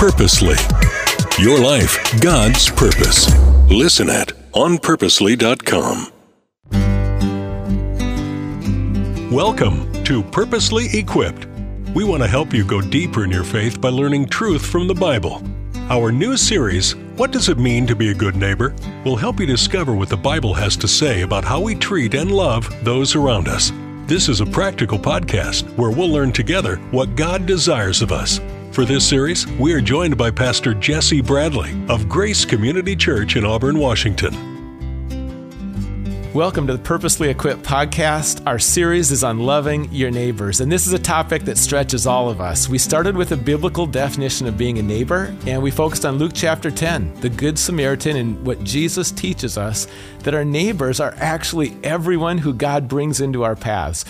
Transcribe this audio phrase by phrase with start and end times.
[0.00, 0.56] Purposely.
[1.38, 3.30] Your life, God's purpose.
[3.68, 6.10] Listen at onpurposely.com.
[9.30, 11.46] Welcome to Purposely Equipped.
[11.94, 14.94] We want to help you go deeper in your faith by learning truth from the
[14.94, 15.42] Bible.
[15.90, 18.74] Our new series, What Does It Mean to Be a Good Neighbor?
[19.04, 22.32] will help you discover what the Bible has to say about how we treat and
[22.32, 23.70] love those around us.
[24.06, 28.40] This is a practical podcast where we'll learn together what God desires of us.
[28.72, 33.44] For this series, we are joined by Pastor Jesse Bradley of Grace Community Church in
[33.44, 34.32] Auburn, Washington.
[36.32, 38.46] Welcome to the Purposely Equipped podcast.
[38.46, 42.30] Our series is on loving your neighbors, and this is a topic that stretches all
[42.30, 42.68] of us.
[42.68, 46.32] We started with a biblical definition of being a neighbor, and we focused on Luke
[46.32, 49.88] chapter 10, the Good Samaritan, and what Jesus teaches us
[50.20, 54.04] that our neighbors are actually everyone who God brings into our paths.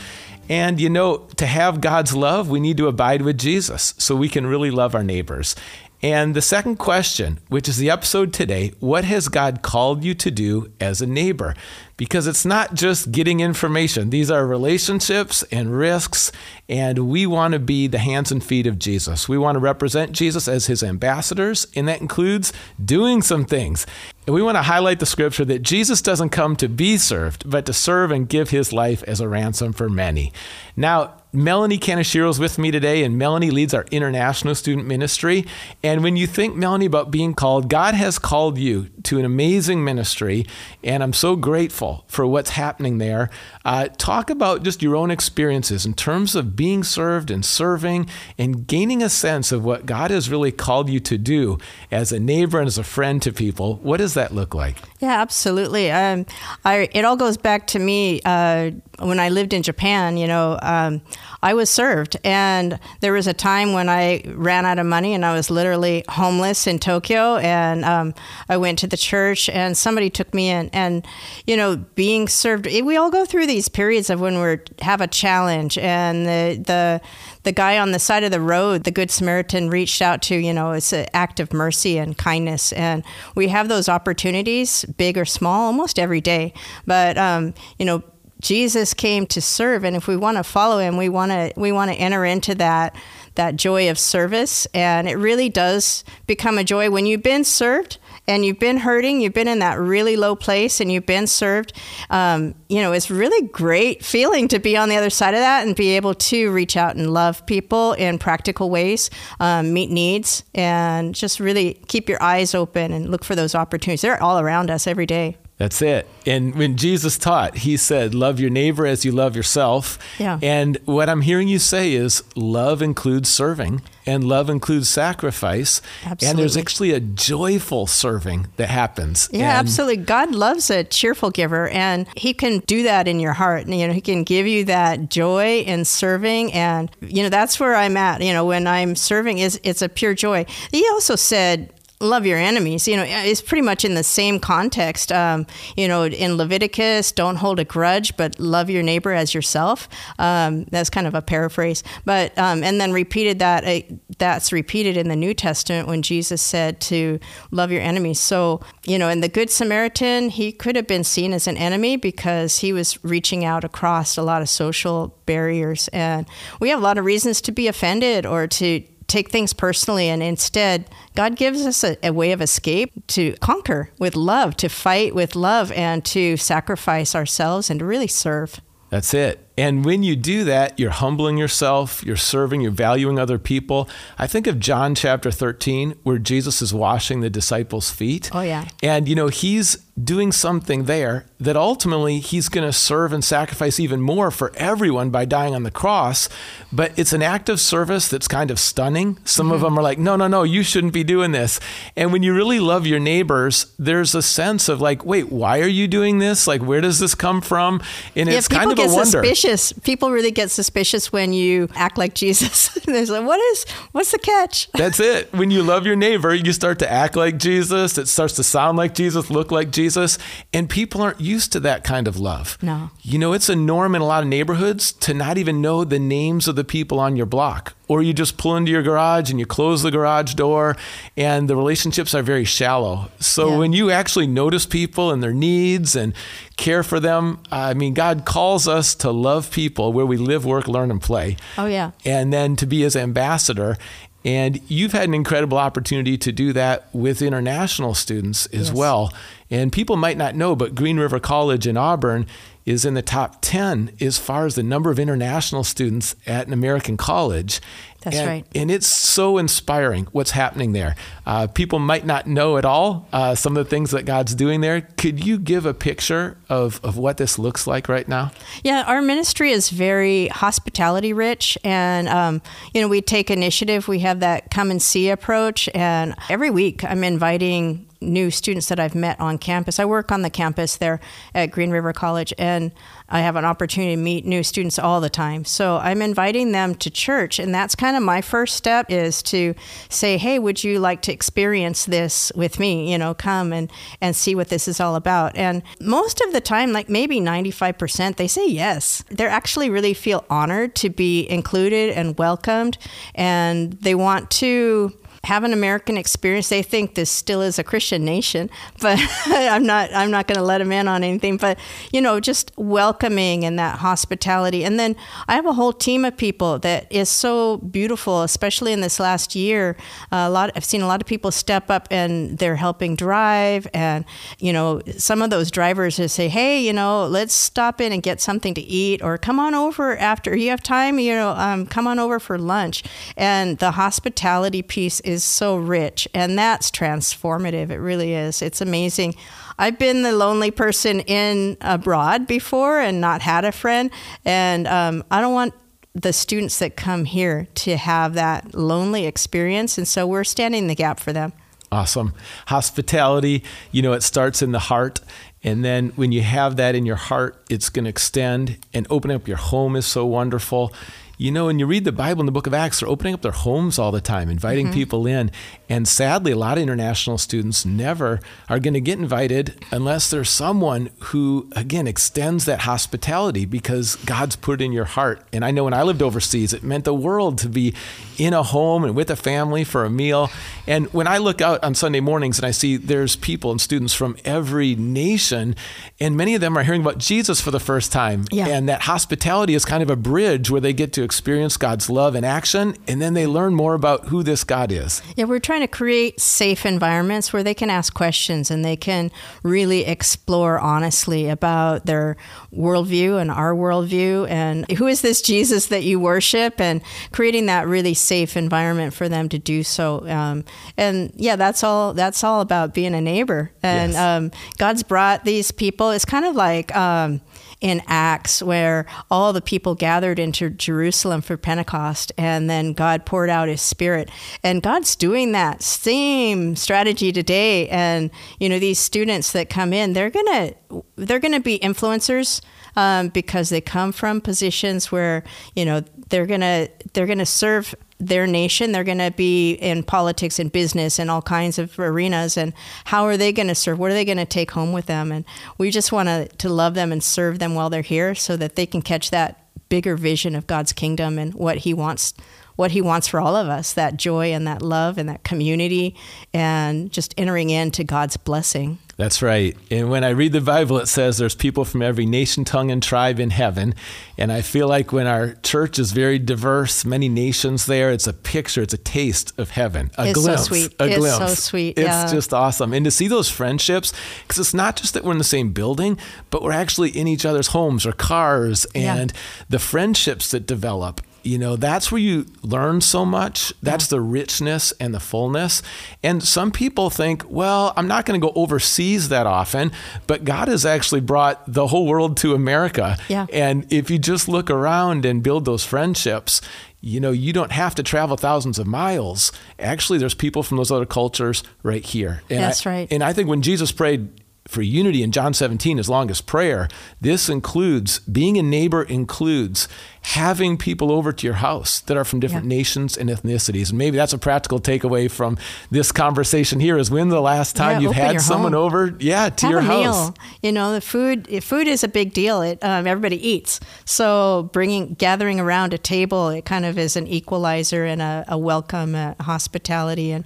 [0.50, 4.28] And you know, to have God's love, we need to abide with Jesus so we
[4.28, 5.54] can really love our neighbors.
[6.02, 10.30] And the second question, which is the episode today, what has God called you to
[10.30, 11.54] do as a neighbor?
[11.98, 16.32] Because it's not just getting information, these are relationships and risks,
[16.68, 19.28] and we want to be the hands and feet of Jesus.
[19.28, 23.86] We want to represent Jesus as his ambassadors, and that includes doing some things.
[24.30, 27.66] And we want to highlight the scripture that Jesus doesn't come to be served, but
[27.66, 30.32] to serve and give his life as a ransom for many.
[30.76, 35.46] Now, Melanie Kaneshiro is with me today, and Melanie leads our international student ministry.
[35.80, 39.84] And when you think, Melanie, about being called, God has called you to an amazing
[39.84, 40.44] ministry,
[40.82, 43.30] and I'm so grateful for what's happening there.
[43.64, 48.66] Uh, talk about just your own experiences in terms of being served and serving and
[48.66, 51.58] gaining a sense of what God has really called you to do
[51.92, 53.76] as a neighbor and as a friend to people.
[53.76, 54.76] What does that look like?
[55.00, 55.90] Yeah, absolutely.
[55.90, 56.26] Um,
[56.64, 60.16] I, it all goes back to me uh, when I lived in Japan.
[60.16, 61.00] You know, um,
[61.42, 65.24] I was served, and there was a time when I ran out of money and
[65.24, 67.36] I was literally homeless in Tokyo.
[67.36, 68.14] And um,
[68.48, 70.68] I went to the church, and somebody took me in.
[70.72, 71.06] And
[71.46, 75.06] you know, being served, we all go through these periods of when we have a
[75.06, 77.00] challenge, and the the
[77.42, 80.52] the guy on the side of the road, the Good Samaritan, reached out to, you
[80.52, 82.72] know, it's an act of mercy and kindness.
[82.72, 83.02] And
[83.34, 86.52] we have those opportunities, big or small, almost every day.
[86.86, 88.02] But, um, you know,
[88.40, 91.72] Jesus came to serve, and if we want to follow him, we want to we
[91.72, 92.96] want to enter into that
[93.34, 97.98] that joy of service, and it really does become a joy when you've been served
[98.26, 101.72] and you've been hurting, you've been in that really low place, and you've been served.
[102.10, 105.66] Um, you know, it's really great feeling to be on the other side of that
[105.66, 109.10] and be able to reach out and love people in practical ways,
[109.40, 114.02] um, meet needs, and just really keep your eyes open and look for those opportunities.
[114.02, 115.36] They're all around us every day.
[115.60, 116.08] That's it.
[116.24, 119.98] And when Jesus taught, he said, Love your neighbor as you love yourself.
[120.18, 120.38] Yeah.
[120.40, 125.82] And what I'm hearing you say is love includes serving and love includes sacrifice.
[126.02, 126.28] Absolutely.
[126.28, 129.28] And there's actually a joyful serving that happens.
[129.30, 129.98] Yeah, and absolutely.
[129.98, 133.66] God loves a cheerful giver, and He can do that in your heart.
[133.66, 137.60] And, You know, He can give you that joy in serving, and you know that's
[137.60, 138.22] where I'm at.
[138.22, 140.46] You know, when I'm serving, is it's a pure joy.
[140.70, 145.12] He also said love your enemies you know it's pretty much in the same context
[145.12, 145.46] um,
[145.76, 149.88] you know in leviticus don't hold a grudge but love your neighbor as yourself.
[150.18, 151.82] Um, that's kind of a paraphrase.
[152.04, 156.42] But um, and then repeated that uh, that's repeated in the new testament when jesus
[156.42, 157.18] said to
[157.50, 158.20] love your enemies.
[158.20, 161.96] So you know in the good samaritan he could have been seen as an enemy
[161.96, 165.88] because he was reaching out across a lot of social barriers.
[165.92, 166.26] And
[166.60, 170.22] we have a lot of reasons to be offended or to take things personally and
[170.22, 175.14] instead god gives us a, a, way of escape to conquer with love to fight
[175.14, 178.60] with love and to sacrifice ourselves and to really serve.
[178.90, 183.38] That's it and when you do that, you're humbling yourself, you're serving, you're valuing other
[183.38, 183.90] people.
[184.18, 188.30] I think of John chapter 13, where Jesus is washing the disciples' feet.
[188.32, 188.68] Oh, yeah.
[188.82, 193.78] And, you know, he's doing something there that ultimately he's going to serve and sacrifice
[193.78, 196.30] even more for everyone by dying on the cross.
[196.72, 199.18] But it's an act of service that's kind of stunning.
[199.24, 199.56] Some mm-hmm.
[199.56, 201.60] of them are like, no, no, no, you shouldn't be doing this.
[201.96, 205.68] And when you really love your neighbors, there's a sense of like, wait, why are
[205.68, 206.46] you doing this?
[206.46, 207.82] Like, where does this come from?
[208.16, 209.04] And yeah, it's kind of a wonder.
[209.04, 209.84] Suspicious suspicious.
[209.84, 212.68] People really get suspicious when you act like Jesus.
[212.84, 214.70] They're like, what is, what's the catch?
[214.74, 215.32] That's it.
[215.32, 217.98] When you love your neighbor, you start to act like Jesus.
[217.98, 220.18] It starts to sound like Jesus, look like Jesus.
[220.52, 222.58] And people aren't used to that kind of love.
[222.62, 222.90] No.
[223.02, 225.98] You know, it's a norm in a lot of neighborhoods to not even know the
[225.98, 229.40] names of the people on your block or you just pull into your garage and
[229.40, 230.76] you close the garage door
[231.16, 233.10] and the relationships are very shallow.
[233.18, 233.58] So yeah.
[233.58, 236.14] when you actually notice people and their needs and
[236.56, 240.68] care for them, I mean, God calls us to love people where we live, work,
[240.68, 241.36] learn, and play.
[241.58, 241.90] Oh, yeah.
[242.04, 243.76] And then to be his ambassador.
[244.24, 248.72] And you've had an incredible opportunity to do that with international students as Yes.
[248.72, 249.12] well.
[249.50, 252.26] And people might not know, but Green River College in Auburn
[252.66, 256.52] is in the top 10 as far as the number of international students at an
[256.52, 257.60] American college.
[258.02, 258.46] That's And- right.
[258.54, 260.94] And it's so inspiring what's happening there.
[261.26, 264.60] Uh, people might not know at all uh, some of the things that God's doing
[264.62, 264.80] there.
[264.96, 268.30] Could you give a picture of, of what this looks like right now?
[268.64, 272.40] Yeah, our ministry is very hospitality rich, and um,
[272.72, 273.86] you know we take initiative.
[273.86, 278.80] We have that come and see approach, and every week I'm inviting new students that
[278.80, 279.78] I've met on campus.
[279.78, 281.00] I work on the campus there
[281.34, 282.72] at Green River College, and
[283.08, 285.44] I have an opportunity to meet new students all the time.
[285.44, 289.54] So I'm inviting them to church, and that's kind of my first step is to
[289.88, 292.90] say, "Hey, would you like to experience this with me?
[292.90, 293.70] You know, come and
[294.00, 298.16] and see what this is all about." And most of the time, like maybe 95%,
[298.16, 299.04] they say yes.
[299.10, 302.78] They actually really feel honored to be included and welcomed,
[303.14, 304.92] and they want to
[305.24, 306.48] have an American experience.
[306.48, 308.48] They think this still is a Christian nation,
[308.80, 309.92] but I'm not.
[309.92, 311.36] I'm not going to let them in on anything.
[311.36, 311.58] But
[311.92, 314.64] you know, just welcoming and that hospitality.
[314.64, 314.96] And then
[315.28, 319.34] I have a whole team of people that is so beautiful, especially in this last
[319.34, 319.76] year.
[320.10, 320.52] a lot.
[320.56, 324.06] I've seen a lot of people step up and they're helping drive, and
[324.38, 328.02] you know, some of those drivers just say, "Hey, you know, let's stop in and
[328.02, 330.98] get something to eat, or come on over after you have time.
[330.98, 332.82] You know, um, come on over for lunch."
[333.18, 337.70] And the hospitality piece is so rich, and that's transformative.
[337.70, 338.40] It really is.
[338.40, 339.16] It's amazing.
[339.58, 343.90] I've been the lonely person in abroad before and not had a friend,
[344.24, 345.54] and um, I don't want
[345.94, 350.74] the students that come here to have that lonely experience, and so we're standing the
[350.74, 351.32] gap for them.
[351.72, 352.14] Awesome.
[352.46, 355.00] Hospitality, you know, it starts in the heart.
[355.42, 359.10] And then when you have that in your heart, it's going to extend and open
[359.10, 360.72] up your home is so wonderful.
[361.20, 363.20] You know, when you read the Bible in the book of Acts, they're opening up
[363.20, 364.74] their homes all the time, inviting mm-hmm.
[364.74, 365.30] people in.
[365.68, 370.30] And sadly, a lot of international students never are going to get invited unless there's
[370.30, 375.22] someone who, again, extends that hospitality because God's put it in your heart.
[375.30, 377.74] And I know when I lived overseas, it meant the world to be
[378.16, 380.30] in a home and with a family for a meal.
[380.66, 383.92] And when I look out on Sunday mornings and I see there's people and students
[383.92, 385.54] from every nation,
[386.00, 388.24] and many of them are hearing about Jesus for the first time.
[388.32, 388.48] Yeah.
[388.48, 392.14] And that hospitality is kind of a bridge where they get to experience God's love
[392.14, 395.02] in action, and then they learn more about who this God is.
[395.16, 399.10] Yeah, we're trying to create safe environments where they can ask questions and they can
[399.42, 402.16] really explore honestly about their
[402.54, 406.80] worldview and our worldview and who is this Jesus that you worship and
[407.10, 410.06] creating that really safe environment for them to do so.
[410.08, 410.44] Um,
[410.76, 411.92] and yeah, that's all.
[411.92, 413.50] That's all about being a neighbor.
[413.64, 414.00] And Yes.
[414.00, 415.90] um, God's brought these people.
[415.90, 416.74] It's kind of like.
[416.76, 417.20] Um,
[417.60, 423.30] in Acts, where all the people gathered into Jerusalem for Pentecost, and then God poured
[423.30, 424.10] out His Spirit.
[424.42, 427.68] And God's doing that same strategy today.
[427.68, 430.52] And you know, these students that come in, they're gonna
[430.96, 432.40] they're gonna be influencers
[432.76, 435.24] um, because they come from positions where
[435.54, 438.72] you know they're gonna they're gonna serve their nation.
[438.72, 442.36] They're going to be in politics and business and all kinds of arenas.
[442.36, 442.54] And
[442.86, 443.78] how are they going to serve?
[443.78, 445.12] What are they going to take home with them?
[445.12, 445.24] And
[445.58, 448.66] we just want to, love them and serve them while they're here so that they
[448.66, 452.14] can catch that bigger vision of God's kingdom and what He wants.
[452.56, 455.96] What he wants for all of us that joy and that love and that community,
[456.34, 458.78] and just entering into God's blessing.
[459.00, 459.56] That's right.
[459.70, 462.82] And when I read the Bible, it says there's people from every nation, tongue, and
[462.82, 463.74] tribe in heaven.
[464.18, 468.12] And I feel like when our church is very diverse, many nations there, it's a
[468.12, 469.90] picture, it's a taste of heaven.
[469.96, 470.44] A It's so glimpse.
[470.44, 470.74] sweet.
[470.78, 471.42] A It's so glimpse.
[471.42, 472.74] sweet, It's just awesome.
[472.74, 475.96] And to see those friendships, because it's not just that we're in the same building,
[476.28, 478.96] but we're actually in each other's homes or cars, Yeah.
[478.96, 479.12] and
[479.48, 483.52] the friendships that develop you know that's where you learn so much.
[483.62, 485.62] That's the richness and the fullness.
[486.02, 489.70] And some people think well i'm not going to go overseas that often
[490.06, 492.96] but god has actually brought the whole world to america.
[493.08, 493.26] Yeah.
[493.32, 496.40] and if you just look around and build those friendships
[496.80, 499.32] you know you don't have to travel thousands of miles.
[499.58, 502.22] Actually there's people from those other cultures right here.
[502.30, 502.88] And That's I- right.
[502.90, 504.08] and i think when jesus prayed
[504.50, 506.68] for unity in John 17, his longest prayer,
[507.00, 509.68] this includes being a neighbor, includes
[510.02, 512.56] having people over to your house that are from different Yeah.
[512.56, 513.68] nations and ethnicities.
[513.68, 515.36] And maybe that's a practical takeaway from
[515.70, 518.62] this conversation here is when the last time Yeah, you've had someone home.
[518.64, 520.06] over, yeah, to have your a house.
[520.08, 520.14] meal.
[520.42, 522.40] You know, the food food is a big deal.
[522.42, 527.06] It um, everybody eats, so bringing gathering around a table, it kind of is an
[527.06, 530.24] equalizer and a, a welcome, uh hospitality, and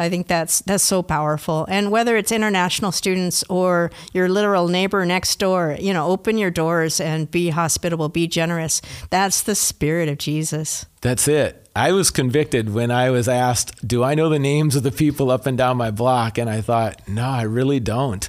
[0.00, 1.66] I think that's that's so powerful.
[1.68, 6.50] And whether it's international students or your literal neighbor next door, you know, open your
[6.50, 8.80] doors and be hospitable, be generous.
[9.10, 10.86] That's the spirit of Jesus.
[11.02, 11.68] That's it.
[11.76, 15.30] I was convicted when I was asked, Do I know the names of the people
[15.30, 16.38] up and down my block?
[16.38, 18.26] And I thought, No, I really don't.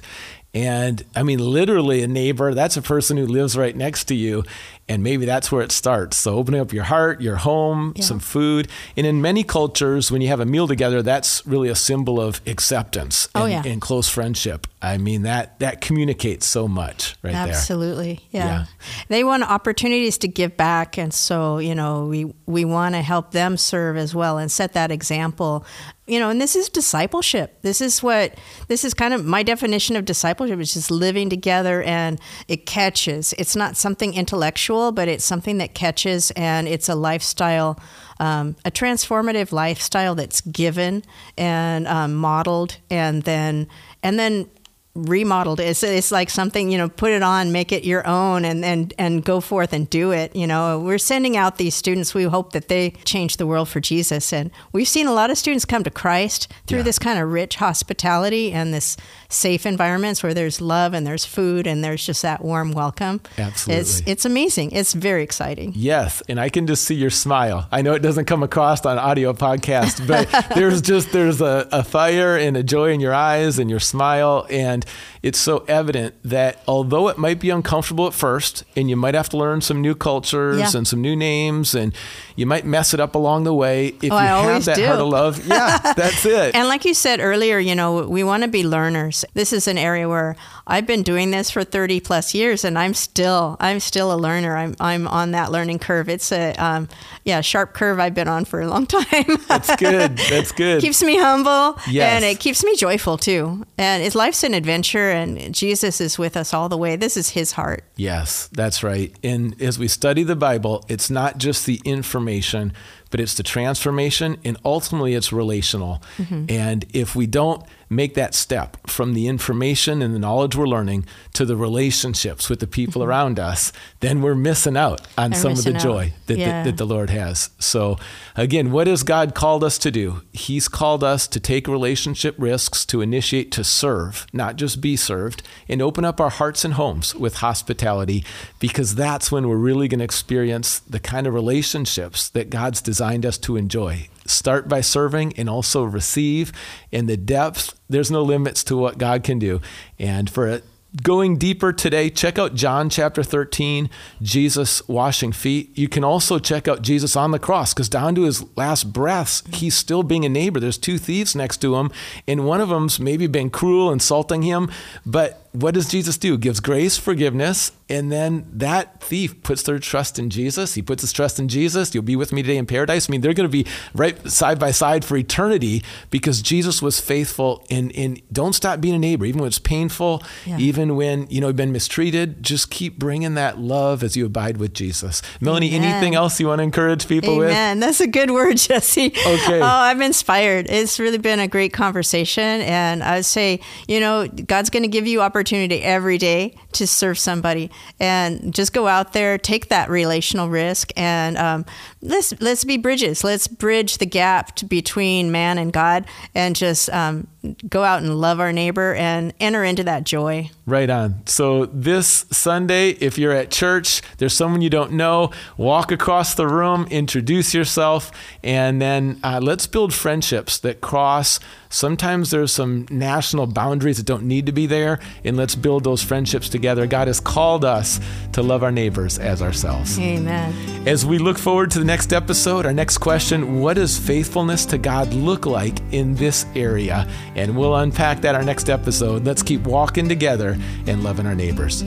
[0.54, 4.44] And I mean, literally, a neighbor, that's a person who lives right next to you.
[4.86, 6.18] And maybe that's where it starts.
[6.18, 8.04] So, opening up your heart, your home, yeah.
[8.04, 8.68] some food.
[8.94, 12.42] And in many cultures, when you have a meal together, that's really a symbol of
[12.46, 13.72] acceptance oh, and, yeah.
[13.72, 14.66] and close friendship.
[14.82, 18.20] I mean, that, that communicates so much right Absolutely.
[18.32, 18.42] there.
[18.42, 18.46] Yeah.
[18.46, 18.64] yeah.
[19.08, 20.98] They want opportunities to give back.
[20.98, 24.74] And so, you know, we, we want to help them serve as well and set
[24.74, 25.64] that example
[26.06, 27.62] you know, and this is discipleship.
[27.62, 28.34] This is what
[28.66, 33.32] this is kind of my definition of discipleship is just living together and it catches.
[33.38, 37.78] It's not something intellectual, but it's something that catches and it's a lifestyle,
[38.18, 41.04] um, a transformative lifestyle that's given
[41.38, 43.68] and um, modeled and then
[44.02, 44.50] and then
[44.94, 45.58] remodeled.
[45.60, 48.92] It's it's like something you know, put it on, make it your own, and and
[48.98, 50.34] and go forth and do it.
[50.36, 52.14] You know, we're sending out these students.
[52.14, 55.38] We hope that they change the world for Jesus, and we've seen a lot of
[55.38, 56.84] students come to Christ through yeah.
[56.84, 58.96] this kind of rich hospitality and this
[59.32, 63.20] safe environments where there's love and there's food and there's just that warm welcome.
[63.38, 64.72] Absolutely, it's it's amazing.
[64.72, 65.72] It's very exciting.
[65.74, 67.66] Yes, and I can just see your smile.
[67.72, 71.82] I know it doesn't come across on audio podcast, but there's just there's a, a
[71.82, 74.84] fire and a joy in your eyes and your smile and
[75.22, 79.28] it's so evident that although it might be uncomfortable at first, and you might have
[79.28, 80.76] to learn some new cultures yeah.
[80.76, 81.94] and some new names, and
[82.34, 84.86] you might mess it up along the way, if oh, you I have that do.
[84.86, 86.56] heart of love, yeah, that's it.
[86.56, 89.21] And like you said earlier, you know, we want to be learners.
[89.34, 90.36] This is an area where
[90.66, 94.56] I've been doing this for 30 plus years, and I'm still I'm still a learner.
[94.56, 96.08] I'm I'm on that learning curve.
[96.08, 96.88] It's a um,
[97.24, 99.38] yeah sharp curve I've been on for a long time.
[99.48, 100.16] that's good.
[100.18, 100.80] That's good.
[100.80, 102.14] keeps me humble, yes.
[102.14, 103.64] and it keeps me joyful too.
[103.78, 106.96] And it's life's an adventure and Jesus is with us all the way.
[106.96, 107.84] This is his heart.
[107.96, 109.14] Yes, that's right.
[109.22, 112.72] And as we study the Bible, it's not just the information,
[113.10, 116.02] but it's the transformation and ultimately it's relational.
[116.16, 116.46] Mm-hmm.
[116.48, 121.06] And if we don't make that step from the information and the knowledge we're learning
[121.34, 123.10] to the relationships with the people mm-hmm.
[123.10, 126.62] around us, then we're missing out on some of the joy that, yeah.
[126.62, 127.50] that, that, the Lord has.
[127.58, 127.98] So,
[128.36, 130.22] again, what has God called us to do?
[130.32, 135.42] He's called us to take relationship risks, to initiate to serve, not just be served,
[135.68, 138.24] and open up our hearts and homes with hospitality,
[138.58, 143.26] because that's when we're really going to experience the kind of relationships that God's designed
[143.26, 144.08] us to enjoy.
[144.26, 146.52] Start by serving and also receive.
[146.90, 149.60] In the depth, there's no limits to what God can do.
[149.98, 150.62] And for
[151.02, 153.88] going deeper today, check out John chapter 13,
[154.20, 155.76] Jesus washing feet.
[155.76, 159.42] You can also check out Jesus on the cross because down to his last breaths,
[159.54, 160.60] he's still being a neighbor.
[160.60, 161.90] There's two thieves next to him,
[162.28, 164.70] and one of them's maybe been cruel, insulting him,
[165.06, 166.38] but what does Jesus do?
[166.38, 170.74] Gives grace, forgiveness, and then that thief puts their trust in Jesus.
[170.74, 171.94] He puts his trust in Jesus.
[171.94, 173.08] You'll be with me today in paradise.
[173.08, 177.00] I mean, they're going to be right side by side for eternity because Jesus was
[177.00, 177.66] faithful.
[177.70, 180.56] And, and don't stop being a neighbor, even when it's painful, yeah.
[180.56, 182.42] even when you know you've been mistreated.
[182.42, 185.20] Just keep bringing that love as you abide with Jesus.
[185.42, 185.92] Melanie, Amen.
[185.92, 187.38] anything else you want to encourage people Amen.
[187.40, 187.50] with?
[187.50, 187.80] Amen.
[187.80, 189.08] That's a good word, Jesse.
[189.08, 189.60] Okay.
[189.60, 190.70] Oh, I'm inspired.
[190.70, 194.88] It's really been a great conversation, and I would say, you know, God's going to
[194.88, 197.68] give you opportunity opportunity every day to serve somebody
[197.98, 201.64] and just go out there, take that relational risk, and um,
[202.00, 203.24] let's let's be bridges.
[203.24, 207.26] Let's bridge the gap between man and God, and just um,
[207.68, 210.48] go out and love our neighbor and enter into that joy.
[210.64, 211.26] Right on.
[211.26, 216.46] So this Sunday, if you're at church, there's someone you don't know, walk across the
[216.46, 218.12] room, introduce yourself,
[218.44, 221.40] and then uh, let's build friendships that cross.
[221.72, 226.02] Sometimes there's some national boundaries that don't need to be there, and let's build those
[226.02, 226.86] friendships together.
[226.86, 227.98] God has called us
[228.32, 229.98] to love our neighbors as ourselves.
[229.98, 230.86] Amen.
[230.86, 234.76] As we look forward to the next episode, our next question what does faithfulness to
[234.76, 237.08] God look like in this area?
[237.36, 239.24] And we'll unpack that our next episode.
[239.24, 241.84] Let's keep walking together and loving our neighbors.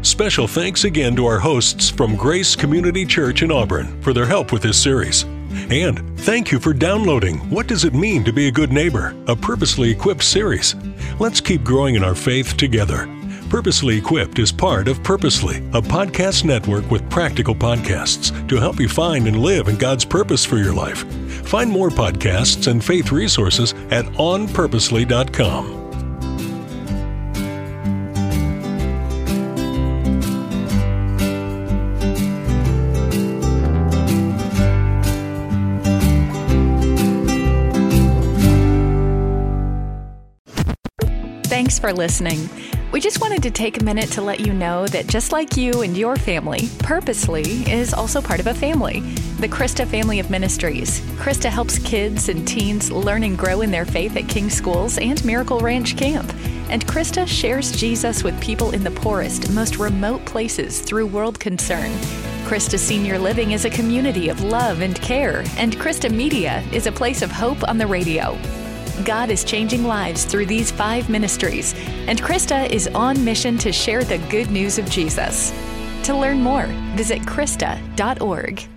[0.00, 4.52] Special thanks again to our hosts from Grace Community Church in Auburn for their help
[4.52, 5.26] with this series.
[5.70, 9.14] And thank you for downloading What Does It Mean to Be a Good Neighbor?
[9.26, 10.74] a purposely equipped series.
[11.18, 13.08] Let's keep growing in our faith together.
[13.48, 18.88] Purposely Equipped is part of Purposely, a podcast network with practical podcasts to help you
[18.88, 21.04] find and live in God's purpose for your life.
[21.46, 25.85] Find more podcasts and faith resources at onpurposely.com.
[41.86, 42.48] for listening.
[42.90, 45.82] We just wanted to take a minute to let you know that just like you
[45.82, 49.02] and your family, Purposely is also part of a family,
[49.38, 51.00] the CRISTA Family of Ministries.
[51.20, 55.24] CRISTA helps kids and teens learn and grow in their faith at King Schools and
[55.24, 56.28] Miracle Ranch Camp.
[56.70, 61.92] And CRISTA shares Jesus with people in the poorest, most remote places through World Concern.
[62.46, 66.92] CRISTA Senior Living is a community of love and care, and CRISTA Media is a
[66.92, 68.36] place of hope on the radio.
[69.04, 71.74] God is changing lives through these five ministries,
[72.06, 75.52] and CRISTA is on mission to share the good news of Jesus.
[76.04, 78.75] To learn more, visit CRISTA.org.